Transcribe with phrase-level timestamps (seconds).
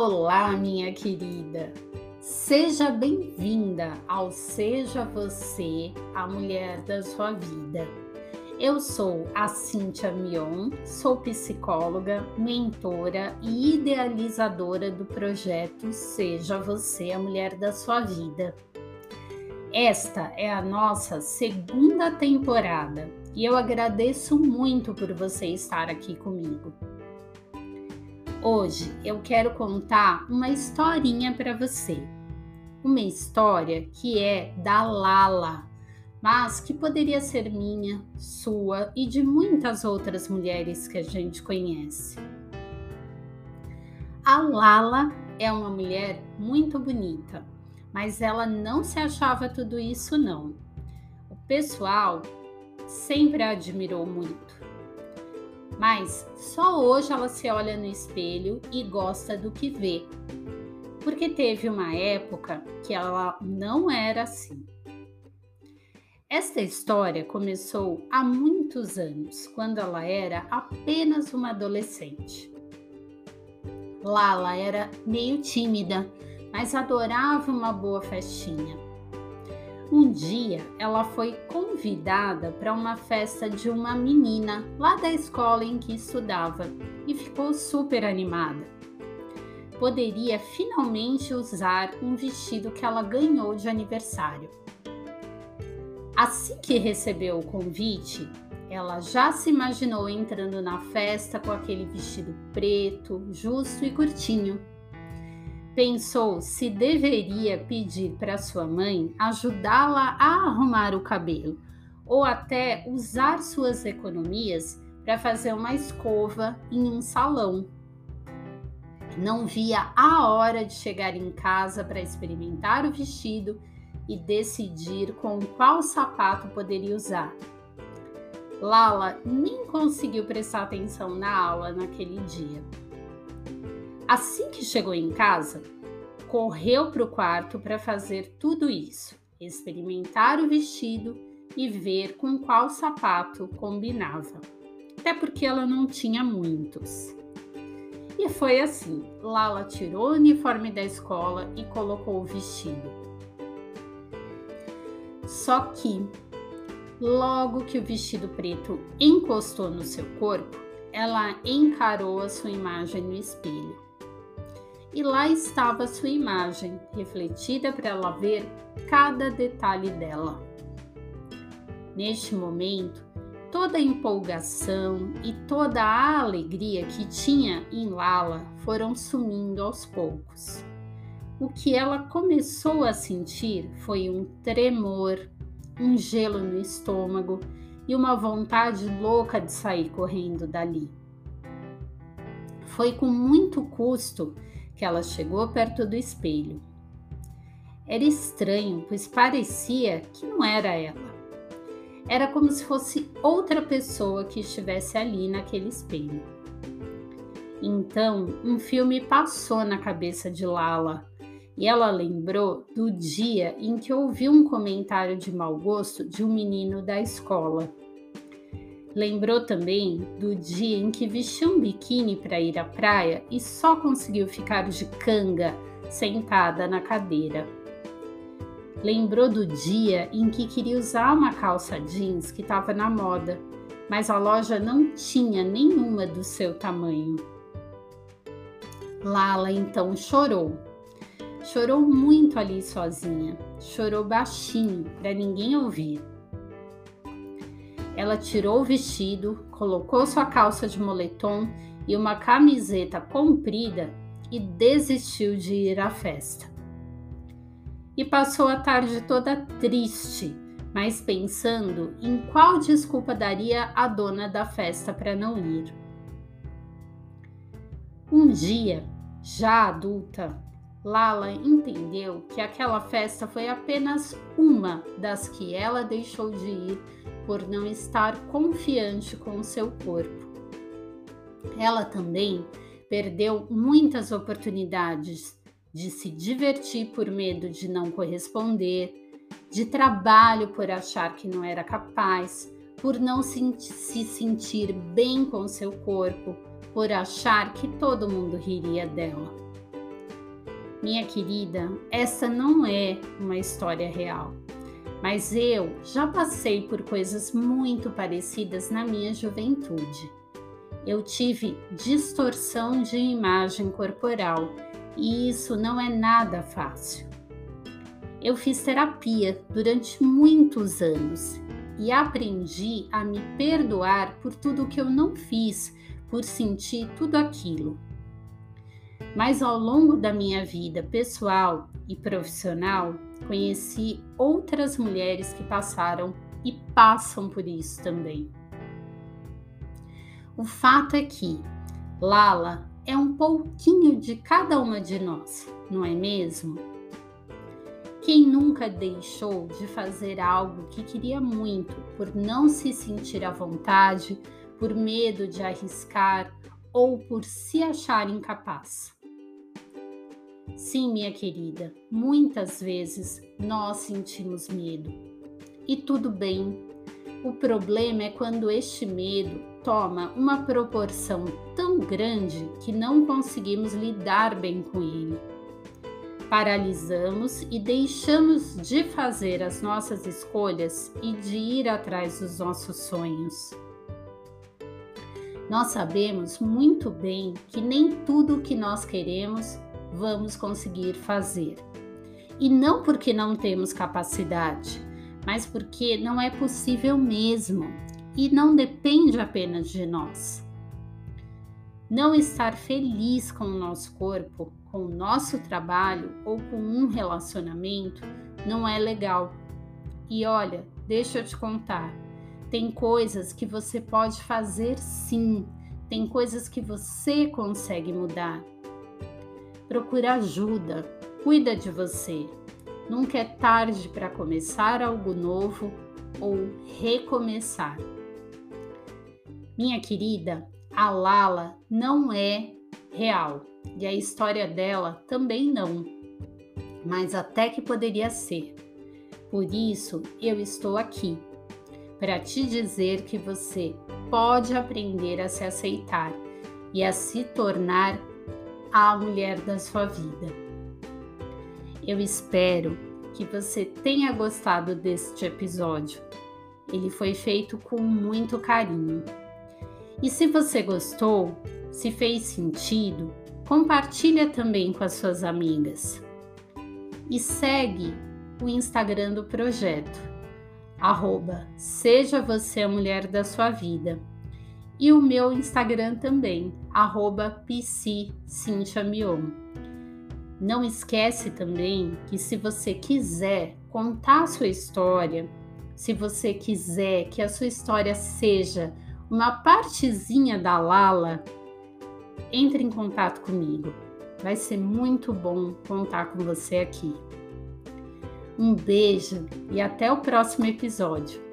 [0.00, 1.72] Olá, minha querida!
[2.20, 7.84] Seja bem-vinda ao Seja Você a Mulher da Sua Vida.
[8.60, 17.18] Eu sou a Cíntia Mion, sou psicóloga, mentora e idealizadora do projeto Seja Você a
[17.18, 18.54] Mulher da Sua Vida.
[19.72, 26.72] Esta é a nossa segunda temporada e eu agradeço muito por você estar aqui comigo.
[28.50, 32.02] Hoje eu quero contar uma historinha para você.
[32.82, 35.68] Uma história que é da Lala,
[36.22, 42.18] mas que poderia ser minha, sua e de muitas outras mulheres que a gente conhece.
[44.24, 47.44] A Lala é uma mulher muito bonita,
[47.92, 50.54] mas ela não se achava tudo isso não.
[51.28, 52.22] O pessoal
[52.86, 54.56] sempre a admirou muito
[55.78, 60.02] mas só hoje ela se olha no espelho e gosta do que vê.
[61.04, 64.66] Porque teve uma época que ela não era assim.
[66.28, 72.52] Esta história começou há muitos anos, quando ela era apenas uma adolescente.
[74.02, 76.06] Lala era meio tímida,
[76.52, 78.87] mas adorava uma boa festinha.
[79.90, 85.78] Um dia ela foi convidada para uma festa de uma menina lá da escola em
[85.78, 86.66] que estudava
[87.06, 88.66] e ficou super animada.
[89.78, 94.50] Poderia finalmente usar um vestido que ela ganhou de aniversário.
[96.14, 98.28] Assim que recebeu o convite,
[98.68, 104.60] ela já se imaginou entrando na festa com aquele vestido preto, justo e curtinho
[105.78, 111.56] pensou se deveria pedir para sua mãe ajudá-la a arrumar o cabelo
[112.04, 117.68] ou até usar suas economias para fazer uma escova em um salão.
[119.16, 123.62] Não via a hora de chegar em casa para experimentar o vestido
[124.08, 127.32] e decidir com qual sapato poderia usar.
[128.60, 132.64] Lala nem conseguiu prestar atenção na aula naquele dia.
[134.08, 135.62] Assim que chegou em casa,
[136.28, 141.14] correu para o quarto para fazer tudo isso, experimentar o vestido
[141.54, 144.40] e ver com qual sapato combinava.
[144.98, 147.14] Até porque ela não tinha muitos.
[148.18, 152.90] E foi assim: Lala tirou o uniforme da escola e colocou o vestido.
[155.26, 156.02] Só que,
[156.98, 160.56] logo que o vestido preto encostou no seu corpo,
[160.94, 163.87] ela encarou a sua imagem no espelho
[164.92, 168.48] e lá estava sua imagem, refletida para ela ver
[168.88, 170.42] cada detalhe dela.
[171.94, 173.04] Neste momento,
[173.50, 180.64] toda a empolgação e toda a alegria que tinha em Lala foram sumindo aos poucos.
[181.40, 185.28] O que ela começou a sentir foi um tremor,
[185.80, 187.40] um gelo no estômago
[187.86, 190.90] e uma vontade louca de sair correndo dali.
[192.66, 194.34] Foi com muito custo
[194.78, 196.62] que ela chegou perto do espelho.
[197.84, 201.18] Era estranho, pois parecia que não era ela.
[202.08, 206.22] Era como se fosse outra pessoa que estivesse ali naquele espelho.
[207.60, 211.04] Então, um filme passou na cabeça de Lala
[211.56, 216.32] e ela lembrou do dia em que ouviu um comentário de mau gosto de um
[216.32, 217.68] menino da escola.
[218.94, 223.76] Lembrou também do dia em que vestiu um biquíni para ir à praia e só
[223.76, 225.54] conseguiu ficar de canga
[225.90, 227.46] sentada na cadeira.
[228.82, 233.38] Lembrou do dia em que queria usar uma calça jeans que estava na moda,
[233.88, 237.16] mas a loja não tinha nenhuma do seu tamanho.
[239.02, 240.56] Lala então chorou.
[241.42, 246.00] Chorou muito ali sozinha, chorou baixinho para ninguém ouvir.
[247.98, 251.48] Ela tirou o vestido, colocou sua calça de moletom
[251.84, 253.92] e uma camiseta comprida
[254.30, 256.46] e desistiu de ir à festa.
[257.96, 260.32] E passou a tarde toda triste,
[260.72, 265.74] mas pensando em qual desculpa daria a dona da festa para não ir.
[268.12, 268.84] Um dia,
[269.20, 270.40] já adulta,
[270.84, 276.78] Lala entendeu que aquela festa foi apenas uma das que ela deixou de ir
[277.28, 280.26] por não estar confiante com o seu corpo.
[281.58, 282.42] Ela também
[282.88, 285.38] perdeu muitas oportunidades
[285.70, 288.94] de se divertir por medo de não corresponder,
[289.52, 295.46] de trabalho por achar que não era capaz, por não se, se sentir bem com
[295.46, 296.34] seu corpo,
[296.72, 299.36] por achar que todo mundo riria dela.
[300.82, 304.32] Minha querida, essa não é uma história real,
[305.02, 310.10] mas eu já passei por coisas muito parecidas na minha juventude.
[310.86, 314.52] Eu tive distorção de imagem corporal
[314.96, 317.06] e isso não é nada fácil.
[318.20, 321.40] Eu fiz terapia durante muitos anos
[321.78, 325.76] e aprendi a me perdoar por tudo que eu não fiz,
[326.10, 327.78] por sentir tudo aquilo
[329.18, 332.94] mas ao longo da minha vida pessoal e profissional,
[333.26, 338.30] conheci outras mulheres que passaram e passam por isso também.
[340.36, 341.42] O fato é que
[342.00, 346.54] Lala é um pouquinho de cada uma de nós, não é mesmo?
[348.00, 354.16] Quem nunca deixou de fazer algo que queria muito por não se sentir à vontade,
[354.60, 356.32] por medo de arriscar
[356.72, 358.96] ou por se achar incapaz?
[360.56, 364.92] Sim, minha querida, muitas vezes nós sentimos medo.
[365.66, 366.66] E tudo bem.
[367.24, 371.24] O problema é quando este medo toma uma proporção
[371.54, 375.18] tão grande que não conseguimos lidar bem com ele.
[376.30, 383.50] Paralisamos e deixamos de fazer as nossas escolhas e de ir atrás dos nossos sonhos.
[385.48, 389.58] Nós sabemos muito bem que nem tudo o que nós queremos
[389.98, 391.56] vamos conseguir fazer.
[392.38, 394.80] E não porque não temos capacidade,
[395.26, 397.64] mas porque não é possível mesmo
[398.16, 400.46] e não depende apenas de nós.
[401.90, 408.02] Não estar feliz com o nosso corpo, com o nosso trabalho ou com um relacionamento
[408.46, 409.32] não é legal.
[410.08, 411.92] E olha, deixa eu te contar,
[412.50, 415.46] tem coisas que você pode fazer sim,
[415.88, 418.42] tem coisas que você consegue mudar.
[419.68, 420.82] Procura ajuda,
[421.22, 422.26] cuida de você.
[422.88, 425.70] Nunca é tarde para começar algo novo
[426.20, 426.36] ou
[426.80, 427.76] recomeçar.
[429.58, 432.52] Minha querida, a Lala não é
[432.90, 433.44] real
[433.76, 435.84] e a história dela também não,
[436.84, 438.54] mas até que poderia ser.
[439.30, 441.18] Por isso eu estou aqui
[441.98, 443.74] para te dizer que você
[444.08, 446.12] pode aprender a se aceitar
[446.72, 448.00] e a se tornar
[448.72, 450.26] a mulher da sua vida.
[451.86, 452.76] Eu espero
[453.14, 456.00] que você tenha gostado deste episódio.
[456.72, 459.02] Ele foi feito com muito carinho.
[460.02, 461.34] E se você gostou,
[461.72, 463.12] se fez sentido,
[463.46, 466.02] compartilha também com as suas amigas.
[467.10, 467.94] E segue
[468.42, 469.98] o Instagram do projeto,
[470.78, 473.98] arroba Seja Você a Mulher da Sua Vida
[474.78, 477.44] e o meu Instagram também, arroba
[480.40, 485.28] Não esquece também que se você quiser contar a sua história,
[485.74, 488.72] se você quiser que a sua história seja
[489.10, 491.24] uma partezinha da Lala,
[492.32, 493.72] entre em contato comigo.
[494.22, 496.94] Vai ser muito bom contar com você aqui.
[498.38, 501.27] Um beijo e até o próximo episódio.